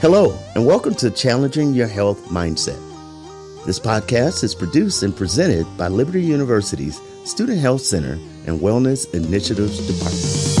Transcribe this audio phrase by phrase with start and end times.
[0.00, 2.78] Hello, and welcome to Challenging Your Health Mindset.
[3.66, 8.12] This podcast is produced and presented by Liberty University's Student Health Center
[8.46, 10.54] and Wellness Initiatives Department.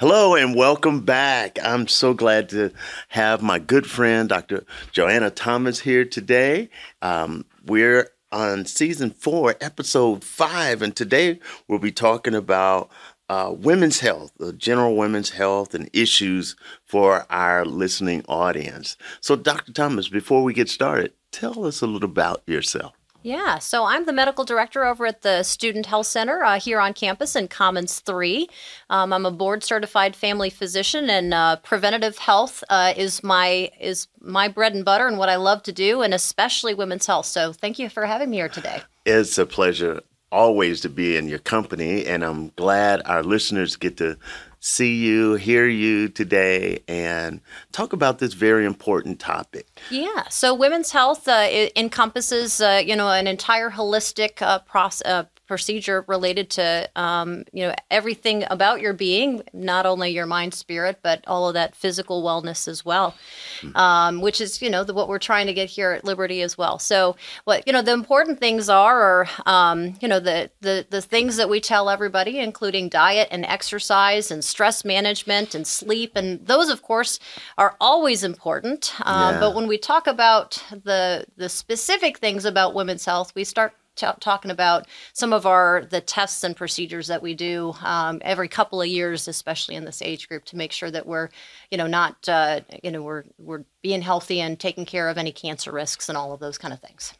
[0.00, 1.60] Hello and welcome back.
[1.62, 2.72] I'm so glad to
[3.06, 4.64] have my good friend, Dr.
[4.90, 6.70] Joanna Thomas, here today.
[7.02, 12.90] Um, we're on season four, episode five, and today we'll be talking about
[13.28, 18.96] uh, women's health, the general women's health, and issues for our listening audience.
[19.20, 19.72] So, Dr.
[19.72, 22.92] Thomas, before we get started, tell us a little about yourself.
[23.22, 26.92] Yeah, so I'm the medical director over at the Student Health Center uh, here on
[26.92, 28.48] campus in Commons 3.
[28.90, 34.08] Um, I'm a board certified family physician, and uh, preventative health uh, is my is
[34.20, 37.26] my bread and butter and what I love to do, and especially women's health.
[37.26, 38.82] So thank you for having me here today.
[39.06, 40.00] It's a pleasure
[40.32, 44.16] always to be in your company, and I'm glad our listeners get to
[44.58, 47.40] see you, hear you today, and
[47.72, 49.66] talk about this very important topic.
[49.90, 50.28] Yeah.
[50.30, 56.02] So, women's health uh, encompasses, uh, you know, an entire holistic uh, process uh, procedure
[56.08, 61.22] related to um, you know everything about your being, not only your mind, spirit, but
[61.26, 63.14] all of that physical wellness as well,
[63.60, 63.76] mm-hmm.
[63.76, 66.56] um, which is you know the, what we're trying to get here at Liberty as
[66.56, 66.78] well.
[66.78, 71.02] So what you know the important things are, are um, you know the the the
[71.02, 76.46] things that we tell everybody, including diet and exercise and stress management and sleep, and
[76.46, 77.20] those of course
[77.58, 78.94] are always important.
[79.00, 79.38] Uh, yeah.
[79.38, 84.06] But when we talk about the the specific things about women's health, we start t-
[84.20, 88.80] talking about some of our the tests and procedures that we do um, every couple
[88.80, 91.28] of years, especially in this age group, to make sure that we're,
[91.70, 95.32] you know, not, uh, you know, we're we're being healthy and taking care of any
[95.32, 97.14] cancer risks and all of those kind of things.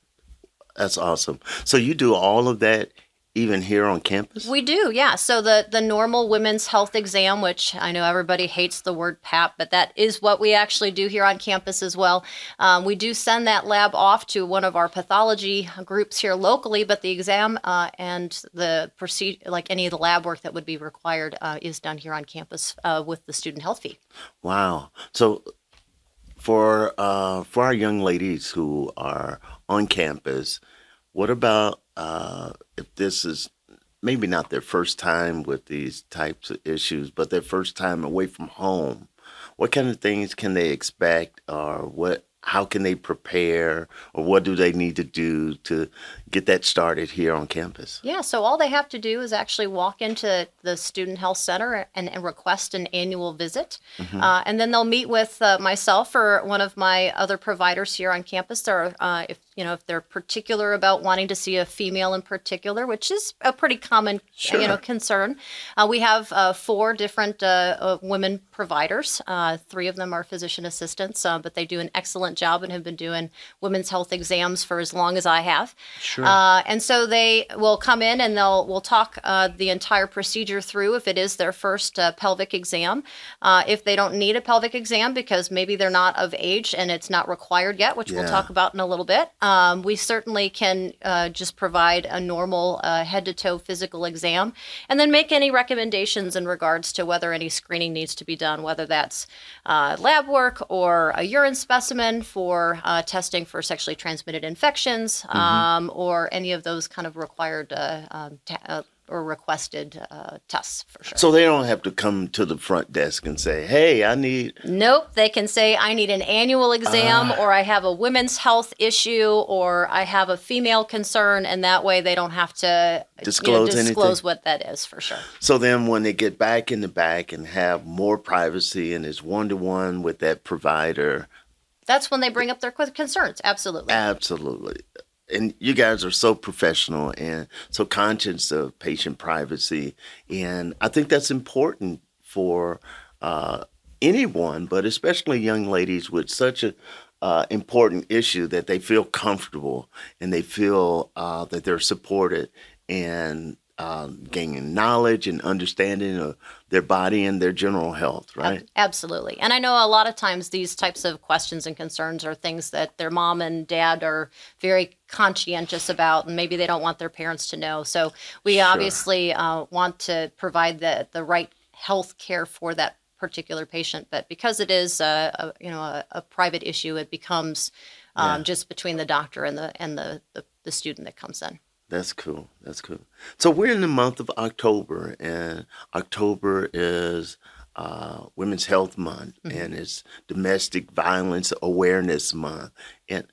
[0.76, 1.40] That's awesome.
[1.64, 2.92] So you do all of that
[3.34, 4.47] even here on campus?
[4.47, 5.14] We do, yeah.
[5.14, 9.55] So the the normal women's health exam, which I know everybody hates the word PAP,
[9.56, 12.24] but that is what we actually do here on campus as well.
[12.58, 16.84] Um, we do send that lab off to one of our pathology groups here locally,
[16.84, 20.67] but the exam uh, and the procedure, like any of the lab work that would
[20.67, 23.98] be required, uh, is done here on campus uh, with the student health fee.
[24.42, 24.90] Wow.
[25.14, 25.42] So
[26.36, 30.61] for uh, for our young ladies who are on campus,
[31.12, 33.50] what about uh, if this is
[34.02, 38.27] maybe not their first time with these types of issues, but their first time away
[38.27, 39.08] from home,
[39.56, 44.42] what kind of things can they expect, or what how can they prepare or what
[44.42, 45.89] do they need to do to
[46.30, 48.00] get that started here on campus?
[48.02, 51.86] Yeah, so all they have to do is actually walk into the Student Health Center
[51.94, 53.79] and, and request an annual visit.
[53.98, 54.20] Mm-hmm.
[54.20, 58.11] Uh, and then they'll meet with uh, myself or one of my other providers here
[58.11, 58.67] on campus.
[58.67, 62.23] Or uh, if you know if they're particular about wanting to see a female in
[62.23, 64.61] particular, which is a pretty common sure.
[64.61, 65.36] you know concern.
[65.77, 69.20] Uh, we have uh, four different uh, women providers.
[69.68, 72.96] three of them are physician assistants, but they do an excellent job and have been
[72.96, 73.30] doing
[73.61, 75.74] women's health exams for as long as I have.
[76.01, 76.24] Sure.
[76.24, 80.61] Uh, and so they will come in and they'll we'll talk uh, the entire procedure
[80.61, 83.05] through if it is their first uh, pelvic exam.
[83.41, 86.91] Uh, if they don't need a pelvic exam because maybe they're not of age and
[86.91, 88.20] it's not required yet, which yeah.
[88.20, 92.19] we'll talk about in a little bit, um, we certainly can uh, just provide a
[92.19, 94.55] normal uh, head to toe physical exam
[94.89, 98.63] and then make any recommendations in regards to whether any screening needs to be done,
[98.63, 99.27] whether that's
[99.67, 105.36] lab work or a urine specimen for uh, testing for sexually transmitted infections mm-hmm.
[105.36, 110.84] um, or any of those kind of required uh, um, uh, or requested uh, tests
[110.89, 111.18] for sure.
[111.18, 114.55] So they don't have to come to the front desk and say, "Hey, I need."
[114.64, 118.39] Nope, they can say, "I need an annual exam," uh, or "I have a women's
[118.39, 123.06] health issue," or "I have a female concern," and that way they don't have to
[123.23, 125.18] disclose, you know, disclose what that is for sure.
[125.40, 129.23] So then, when they get back in the back and have more privacy and is
[129.23, 131.29] one to one with that provider,
[131.87, 133.40] that's when they bring up their concerns.
[133.44, 133.93] Absolutely.
[133.93, 134.81] Absolutely.
[135.31, 139.94] And you guys are so professional and so conscious of patient privacy.
[140.29, 142.81] And I think that's important for
[143.20, 143.64] uh,
[144.00, 146.75] anyone, but especially young ladies with such a
[147.23, 149.88] uh, important issue that they feel comfortable
[150.20, 152.50] and they feel uh, that they're supported
[152.88, 156.37] and um, gaining knowledge and understanding of
[156.69, 158.69] their body and their general health, right?
[158.77, 159.39] Absolutely.
[159.41, 162.71] And I know a lot of times these types of questions and concerns are things
[162.71, 164.31] that their mom and dad are
[164.61, 167.83] very conscientious about, and maybe they don't want their parents to know.
[167.83, 168.13] So
[168.45, 168.67] we sure.
[168.67, 174.09] obviously uh, want to provide the, the right health care for that particular patient.
[174.11, 177.71] But because it is a, a you know a, a, private issue, it becomes
[178.17, 178.45] um, yeah.
[178.45, 181.59] just between the doctor and the and the, the the student that comes in.
[181.93, 182.49] That's cool.
[182.62, 183.00] That's cool.
[183.37, 187.37] So we're in the month of October, and October is
[187.77, 189.59] uh, Women's Health Month, mm-hmm.
[189.59, 192.71] and it's Domestic Violence Awareness Month.
[193.11, 193.27] And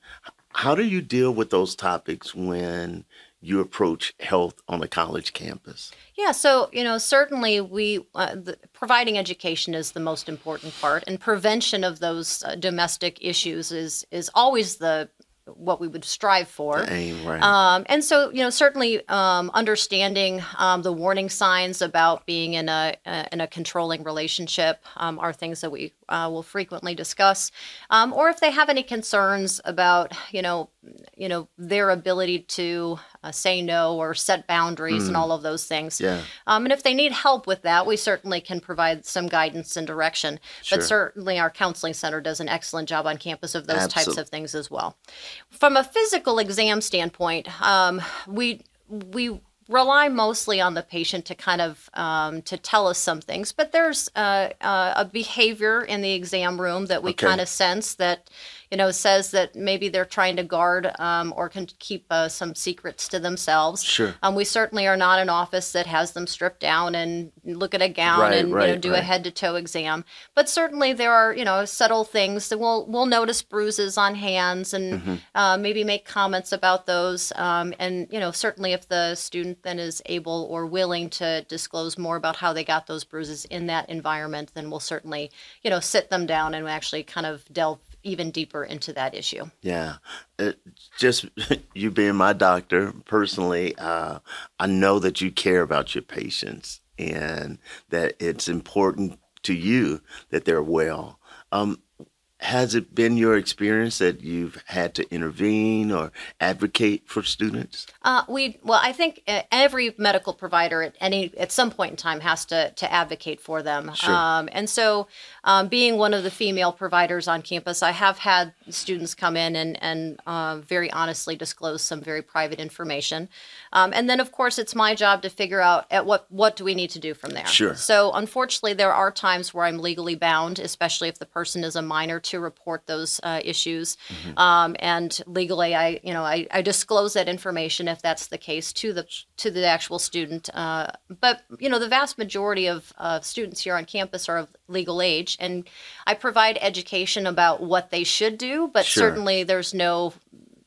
[0.50, 3.06] how do you deal with those topics when
[3.40, 5.90] you approach health on a college campus?
[6.14, 11.02] Yeah, so you know certainly we uh, the, providing education is the most important part,
[11.06, 15.08] and prevention of those uh, domestic issues is is always the
[15.46, 16.84] what we would strive for.
[16.88, 17.42] Aim, right.
[17.42, 22.68] um, and so, you know, certainly um, understanding um, the warning signs about being in
[22.68, 27.50] a, a in a controlling relationship um, are things that we uh, will frequently discuss.
[27.88, 30.70] Um, or if they have any concerns about, you know,
[31.16, 35.08] you know, their ability to uh, say no or set boundaries mm.
[35.08, 36.00] and all of those things.
[36.00, 36.22] Yeah.
[36.46, 39.86] Um, and if they need help with that, we certainly can provide some guidance and
[39.86, 40.40] direction.
[40.62, 40.78] Sure.
[40.78, 44.14] But certainly, our counseling center does an excellent job on campus of those Absolutely.
[44.14, 44.96] types of things as well.
[45.50, 51.60] From a physical exam standpoint, um, we we rely mostly on the patient to kind
[51.60, 56.12] of um, to tell us some things but there's uh, uh, a behavior in the
[56.12, 57.26] exam room that we okay.
[57.26, 58.28] kind of sense that
[58.70, 62.54] you know, says that maybe they're trying to guard um, or can keep uh, some
[62.54, 63.82] secrets to themselves.
[63.82, 64.14] Sure.
[64.22, 67.82] Um, we certainly are not an office that has them stripped down and look at
[67.82, 69.00] a gown right, and right, you know do right.
[69.00, 70.04] a head to toe exam.
[70.36, 74.72] But certainly there are you know subtle things that we'll we'll notice bruises on hands
[74.72, 75.14] and mm-hmm.
[75.34, 77.32] uh, maybe make comments about those.
[77.34, 81.98] Um, and you know certainly if the student then is able or willing to disclose
[81.98, 85.32] more about how they got those bruises in that environment, then we'll certainly
[85.62, 89.50] you know sit them down and actually kind of delve even deeper into that issue.
[89.62, 89.96] Yeah.
[90.38, 90.58] It,
[90.98, 91.26] just
[91.74, 94.20] you being my doctor personally, uh,
[94.58, 97.58] I know that you care about your patients and
[97.88, 100.00] that it's important to you
[100.30, 101.18] that they're well.
[101.52, 101.80] Um,
[102.40, 106.10] has it been your experience that you've had to intervene or
[106.40, 107.86] advocate for students?
[108.02, 111.96] Uh, we well, I think uh, every medical provider at any at some point in
[111.96, 113.92] time has to to advocate for them.
[113.94, 114.14] Sure.
[114.14, 115.06] Um, and so,
[115.44, 119.54] um, being one of the female providers on campus, I have had students come in
[119.54, 123.28] and and uh, very honestly disclose some very private information.
[123.72, 126.64] Um, and then, of course, it's my job to figure out at what what do
[126.64, 127.46] we need to do from there.
[127.46, 127.74] Sure.
[127.74, 131.82] So, unfortunately, there are times where I'm legally bound, especially if the person is a
[131.82, 133.96] minor, to report those uh, issues.
[134.08, 134.38] Mm-hmm.
[134.38, 138.72] Um, and legally, I you know I, I, disclose that information if that's the case
[138.74, 139.06] to the
[139.38, 140.48] to the actual student.
[140.54, 140.88] Uh,
[141.20, 145.02] but you know, the vast majority of uh, students here on campus are of legal
[145.02, 145.68] age, and
[146.06, 148.70] I provide education about what they should do.
[148.72, 149.08] But sure.
[149.08, 150.14] certainly, there's no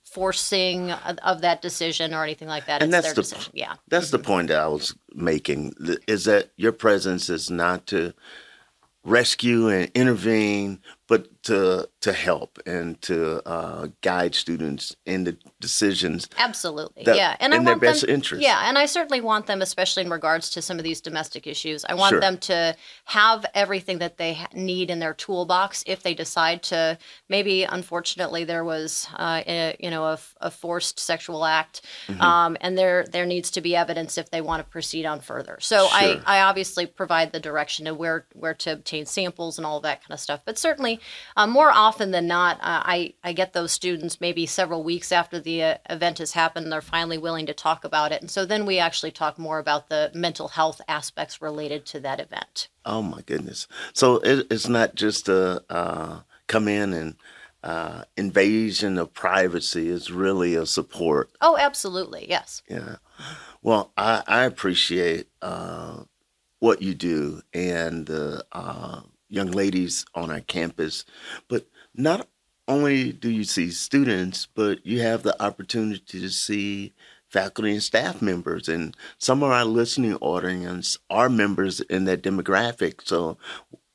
[0.03, 2.83] forcing of that decision or anything like that.
[2.83, 3.53] And it's that's the, decision.
[3.55, 3.73] Yeah.
[3.87, 4.17] That's mm-hmm.
[4.17, 5.73] the point that I was making
[6.07, 8.13] is that your presence is not to
[9.03, 16.27] rescue and intervene, but to to help and to uh, guide students in the decisions.
[16.37, 18.41] Absolutely, yeah, and in I their best them, interest.
[18.41, 21.85] Yeah, and I certainly want them, especially in regards to some of these domestic issues.
[21.85, 22.19] I want sure.
[22.21, 22.75] them to
[23.05, 26.97] have everything that they need in their toolbox if they decide to.
[27.27, 32.21] Maybe, unfortunately, there was, uh, a, you know, a, a, forced sexual act, mm-hmm.
[32.21, 35.57] um, and there there needs to be evidence if they want to proceed on further.
[35.59, 36.21] So sure.
[36.25, 40.01] I I obviously provide the direction of where where to obtain samples and all that
[40.01, 40.41] kind of stuff.
[40.45, 40.99] But certainly,
[41.35, 45.39] uh, more often than not, uh, I, I get those students maybe several weeks after
[45.39, 48.21] the uh, event has happened, they're finally willing to talk about it.
[48.21, 52.19] And so then we actually talk more about the mental health aspects related to that
[52.19, 52.69] event.
[52.85, 53.67] Oh, my goodness.
[53.93, 57.15] So it, it's not just a uh, come in and
[57.63, 61.31] uh, invasion of privacy is really a support.
[61.39, 62.25] Oh, absolutely.
[62.29, 62.61] Yes.
[62.67, 62.97] Yeah.
[63.61, 66.03] Well, I, I appreciate uh,
[66.59, 69.01] what you do and the uh,
[69.33, 71.05] young ladies on our campus.
[71.47, 72.27] But not
[72.67, 76.93] only do you see students, but you have the opportunity to see
[77.29, 78.69] faculty and staff members.
[78.69, 83.01] And some of our listening audience are members in that demographic.
[83.05, 83.37] So,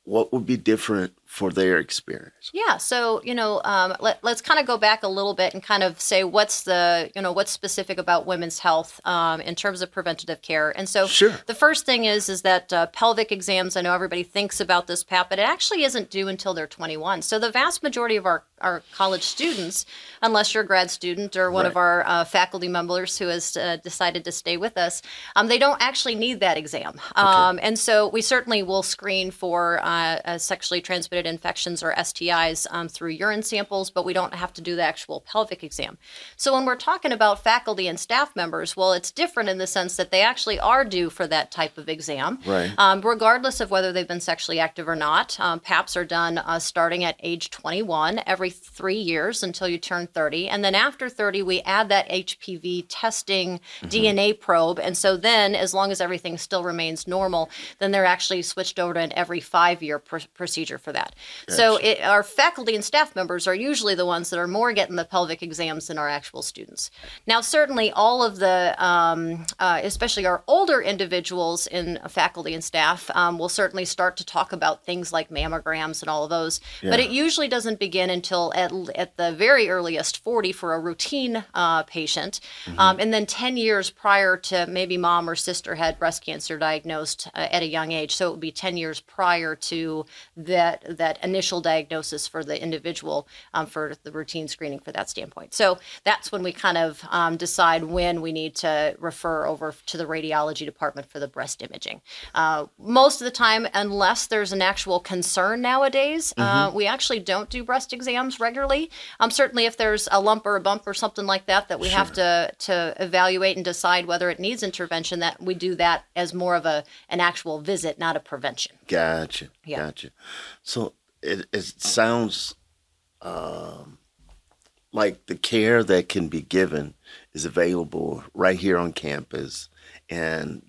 [0.03, 2.49] what would be different for their experience.
[2.53, 2.77] Yeah.
[2.77, 5.83] So, you know, um, let, us kind of go back a little bit and kind
[5.83, 9.91] of say what's the, you know, what's specific about women's health um, in terms of
[9.91, 10.75] preventative care.
[10.75, 11.35] And so sure.
[11.45, 15.03] the first thing is, is that uh, pelvic exams, I know everybody thinks about this,
[15.03, 17.21] Pat, but it actually isn't due until they're 21.
[17.21, 19.85] So the vast majority of our, our college students,
[20.21, 21.71] unless you're a grad student or one right.
[21.71, 25.01] of our uh, faculty members who has uh, decided to stay with us,
[25.35, 26.93] um, they don't actually need that exam.
[27.11, 27.21] Okay.
[27.21, 32.67] Um, and so we certainly will screen for uh, sexually transmitted transmitted infections or STIs
[32.71, 35.97] um, through urine samples, but we don't have to do the actual pelvic exam.
[36.35, 39.95] So when we're talking about faculty and staff members, well, it's different in the sense
[39.97, 42.71] that they actually are due for that type of exam, right.
[42.77, 45.39] um, regardless of whether they've been sexually active or not.
[45.39, 48.21] Um, PAPs are done uh, starting at age 21.
[48.25, 50.49] Every every three years until you turn 30.
[50.49, 53.87] And then after 30, we add that HPV testing mm-hmm.
[53.87, 54.79] DNA probe.
[54.79, 58.93] And so then, as long as everything still remains normal, then they're actually switched over
[58.93, 61.15] to an every five year pr- procedure for that.
[61.47, 61.57] Gotcha.
[61.57, 64.95] So it, our faculty and staff members are usually the ones that are more getting
[64.95, 66.91] the pelvic exams than our actual students.
[67.27, 73.09] Now, certainly, all of the, um, uh, especially our older individuals in faculty and staff,
[73.15, 76.61] um, will certainly start to talk about things like mammograms and all of those.
[76.81, 76.91] Yeah.
[76.91, 81.43] But it usually doesn't begin until at, at the very earliest 40 for a routine
[81.53, 82.39] uh, patient.
[82.65, 82.79] Mm-hmm.
[82.79, 87.27] Um, and then 10 years prior to maybe mom or sister had breast cancer diagnosed
[87.35, 88.15] uh, at a young age.
[88.15, 90.05] So it would be 10 years prior to
[90.37, 95.53] that, that initial diagnosis for the individual um, for the routine screening for that standpoint.
[95.53, 99.97] So that's when we kind of um, decide when we need to refer over to
[99.97, 102.01] the radiology department for the breast imaging.
[102.33, 106.75] Uh, most of the time, unless there's an actual concern nowadays, uh, mm-hmm.
[106.75, 108.91] we actually don't do breast exams regularly.
[109.21, 111.87] Um, certainly, if there's a lump or a bump or something like that that we
[111.87, 111.97] sure.
[111.97, 116.33] have to to evaluate and decide whether it needs intervention, that we do that as
[116.33, 118.75] more of a an actual visit, not a prevention.
[118.87, 119.47] Gotcha.
[119.63, 119.85] Yeah.
[119.85, 120.11] Gotcha.
[120.63, 122.55] So it, it sounds
[123.21, 123.99] um,
[124.91, 126.95] like the care that can be given
[127.33, 129.69] is available right here on campus,
[130.09, 130.63] and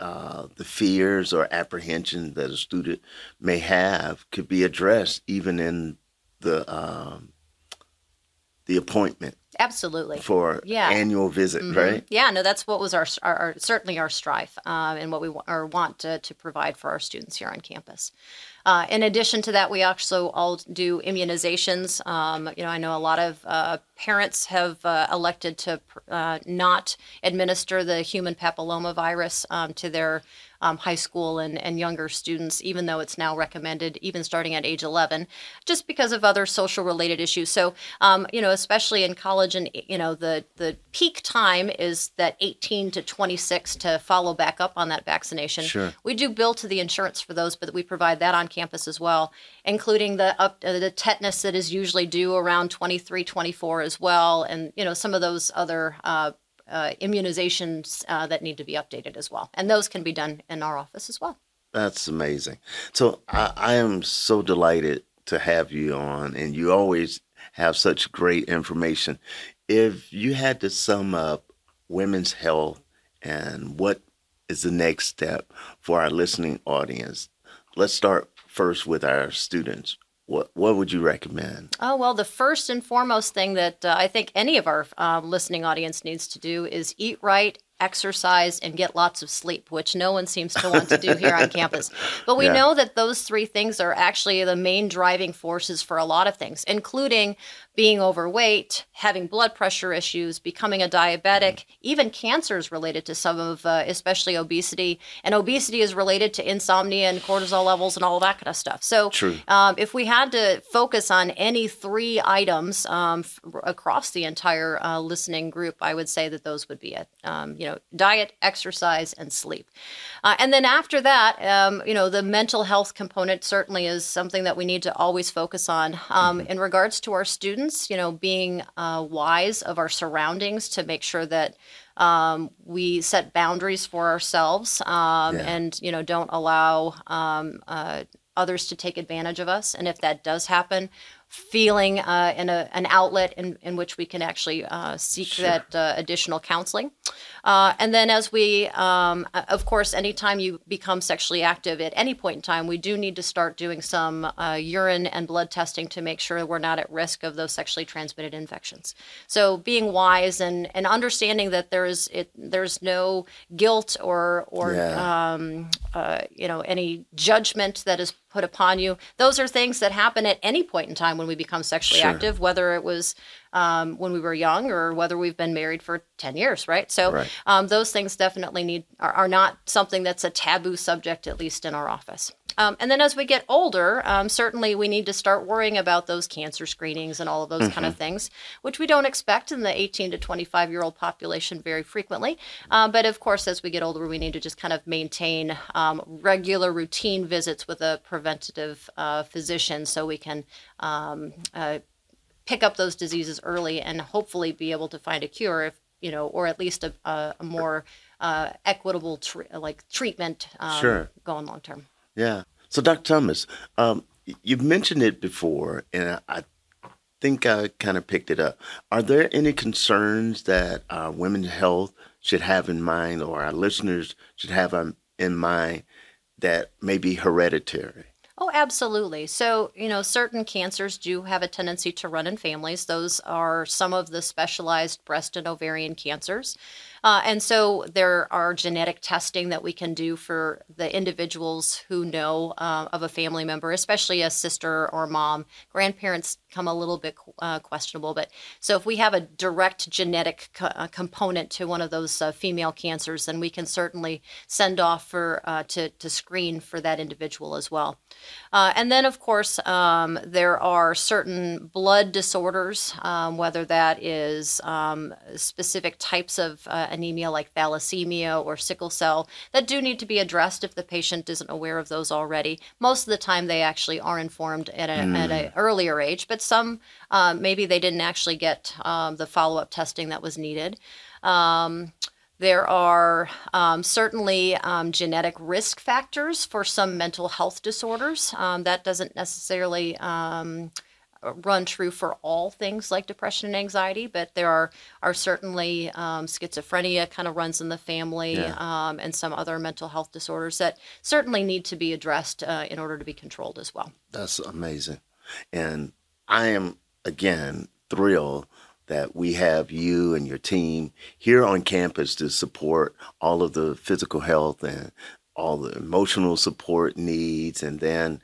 [0.00, 3.00] uh, the fears or apprehension that a student
[3.40, 5.96] may have could be addressed even in
[6.44, 7.32] the um,
[8.66, 9.36] the appointment.
[9.58, 10.18] Absolutely.
[10.18, 10.88] For yeah.
[10.90, 11.78] annual visit, mm-hmm.
[11.78, 12.04] right?
[12.08, 15.28] Yeah, no, that's what was our, our, our certainly our strive uh, and what we
[15.28, 18.10] want, or want to, to provide for our students here on campus.
[18.66, 22.04] Uh, in addition to that, we also all do immunizations.
[22.06, 26.38] Um, you know, I know a lot of uh, parents have uh, elected to uh,
[26.46, 30.22] not administer the human papillomavirus um, to their
[30.64, 34.64] um, high school and, and younger students, even though it's now recommended, even starting at
[34.64, 35.26] age 11,
[35.66, 37.50] just because of other social related issues.
[37.50, 42.12] So, um, you know, especially in college, and you know, the the peak time is
[42.16, 45.64] that 18 to 26 to follow back up on that vaccination.
[45.64, 45.92] Sure.
[46.02, 49.00] We do bill to the insurance for those, but we provide that on campus as
[49.00, 49.32] well,
[49.64, 54.72] including the uh, the tetanus that is usually due around 23, 24 as well, and
[54.76, 56.32] you know, some of those other uh,
[56.68, 59.50] uh, immunizations uh, that need to be updated as well.
[59.54, 61.38] And those can be done in our office as well.
[61.72, 62.58] That's amazing.
[62.92, 67.20] So I, I am so delighted to have you on, and you always
[67.52, 69.18] have such great information.
[69.68, 71.52] If you had to sum up
[71.88, 72.80] women's health
[73.22, 74.02] and what
[74.48, 77.28] is the next step for our listening audience,
[77.76, 79.96] let's start first with our students
[80.26, 81.76] what what would you recommend?
[81.80, 85.20] Oh well, the first and foremost thing that uh, I think any of our uh,
[85.22, 89.94] listening audience needs to do is eat right exercise, and get lots of sleep, which
[89.96, 91.90] no one seems to want to do here on campus.
[92.26, 92.54] But we yeah.
[92.54, 96.36] know that those three things are actually the main driving forces for a lot of
[96.36, 97.36] things, including
[97.76, 103.66] being overweight, having blood pressure issues, becoming a diabetic, even cancers related to some of,
[103.66, 105.00] uh, especially obesity.
[105.24, 108.82] And obesity is related to insomnia and cortisol levels and all that kind of stuff.
[108.84, 109.10] So,
[109.48, 114.80] um, if we had to focus on any three items um, f- across the entire
[114.82, 117.08] uh, listening group, I would say that those would be it.
[117.24, 119.68] Um, you know, diet, exercise, and sleep.
[120.22, 124.44] Uh, and then after that, um, you know, the mental health component certainly is something
[124.44, 125.94] that we need to always focus on.
[126.08, 126.52] Um, mm-hmm.
[126.52, 131.02] In regards to our students, you know, being uh, wise of our surroundings to make
[131.02, 131.56] sure that
[131.96, 135.42] um, we set boundaries for ourselves um, yeah.
[135.42, 138.04] and, you know, don't allow um, uh,
[138.36, 139.74] others to take advantage of us.
[139.74, 140.90] And if that does happen,
[141.34, 145.44] feeling uh, in a, an outlet in, in which we can actually uh, seek sure.
[145.44, 146.92] that uh, additional counseling.
[147.42, 152.14] Uh, and then, as we, um, of course, anytime you become sexually active at any
[152.14, 155.88] point in time, we do need to start doing some uh, urine and blood testing
[155.88, 158.94] to make sure we're not at risk of those sexually transmitted infections.
[159.26, 163.26] So, being wise and, and understanding that there is it, there's no
[163.56, 165.32] guilt or or yeah.
[165.34, 168.98] um, uh, you know any judgment that is put upon you.
[169.16, 172.10] Those are things that happen at any point in time when we become sexually sure.
[172.10, 173.14] active, whether it was
[173.52, 176.90] um, when we were young or whether we've been married for 10 years, right?
[176.90, 177.30] So right.
[177.46, 181.64] Um, those things definitely need are, are, not something that's a taboo subject, at least
[181.64, 182.32] in our office.
[182.58, 186.06] Um, and then as we get older, um, certainly we need to start worrying about
[186.06, 187.72] those cancer screenings and all of those mm-hmm.
[187.72, 188.30] kind of things,
[188.62, 192.38] which we don't expect in the 18 to 25 year old population very frequently.
[192.70, 195.56] Um, but of course, as we get older, we need to just kind of maintain
[195.74, 200.44] um, regular routine visits with a preventative uh, physician so we can
[200.80, 201.78] um, uh,
[202.46, 206.10] pick up those diseases early and hopefully be able to find a cure if you
[206.10, 207.84] know or at least a, a, a more
[208.20, 211.10] uh, equitable tre- like treatment um, sure.
[211.24, 213.46] going long term yeah so dr thomas
[213.78, 214.04] um,
[214.42, 216.42] you've mentioned it before and i
[217.24, 218.58] think I kind of picked it up.
[218.92, 224.14] Are there any concerns that uh, women's health should have in mind, or our listeners
[224.36, 224.74] should have
[225.18, 225.84] in mind
[226.38, 228.04] that may be hereditary?
[228.36, 229.26] Oh, absolutely.
[229.26, 232.84] So, you know, certain cancers do have a tendency to run in families.
[232.84, 236.58] Those are some of the specialized breast and ovarian cancers.
[237.04, 242.02] Uh, and so there are genetic testing that we can do for the individuals who
[242.02, 245.44] know uh, of a family member, especially a sister or mom.
[245.70, 250.48] Grandparents come a little bit uh, questionable, but so if we have a direct genetic
[250.54, 254.80] co- uh, component to one of those uh, female cancers, then we can certainly send
[254.80, 257.98] off for uh, to to screen for that individual as well.
[258.54, 265.14] And then, of course, um, there are certain blood disorders, um, whether that is um,
[265.36, 270.64] specific types of anemia like thalassemia or sickle cell that do need to be addressed
[270.64, 272.60] if the patient isn't aware of those already.
[272.78, 275.52] Most of the time, they actually are informed at an mm.
[275.56, 276.80] earlier age, but some
[277.10, 280.78] uh, maybe they didn't actually get um, the follow up testing that was needed.
[281.22, 281.92] Um,
[282.44, 288.34] there are um, certainly um, genetic risk factors for some mental health disorders.
[288.36, 290.70] Um, that doesn't necessarily um,
[291.22, 294.70] run true for all things like depression and anxiety, but there are
[295.02, 298.54] are certainly um, schizophrenia kind of runs in the family, yeah.
[298.58, 302.78] um, and some other mental health disorders that certainly need to be addressed uh, in
[302.78, 303.90] order to be controlled as well.
[304.12, 305.00] That's amazing,
[305.50, 305.92] and
[306.28, 308.46] I am again thrilled
[308.86, 313.74] that we have you and your team here on campus to support all of the
[313.74, 314.92] physical health and
[315.36, 318.20] all the emotional support needs, and then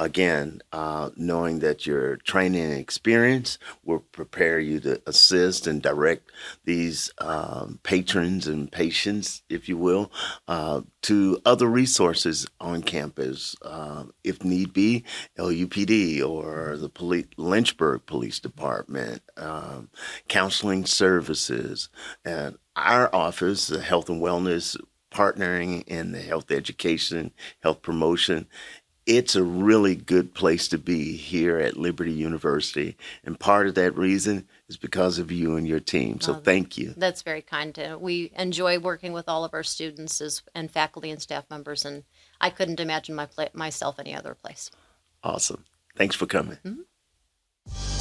[0.00, 6.32] again, uh, knowing that your training and experience will prepare you to assist and direct
[6.64, 10.10] these um, patrons and patients, if you will,
[10.48, 15.04] uh, to other resources on campus, uh, if need be,
[15.38, 19.90] LUPD or the Lynchburg Police Department, um,
[20.28, 21.90] counseling services,
[22.24, 24.78] and our office, the Health and Wellness
[25.10, 28.46] partnering in the health education, health promotion,
[29.10, 32.96] it's a really good place to be here at Liberty University.
[33.24, 36.20] And part of that reason is because of you and your team.
[36.20, 36.94] So thank you.
[36.96, 37.74] That's very kind.
[37.74, 41.84] To, we enjoy working with all of our students as, and faculty and staff members,
[41.84, 42.04] and
[42.40, 44.70] I couldn't imagine my myself any other place.
[45.24, 45.64] Awesome.
[45.96, 46.58] Thanks for coming.
[46.64, 47.99] Mm-hmm.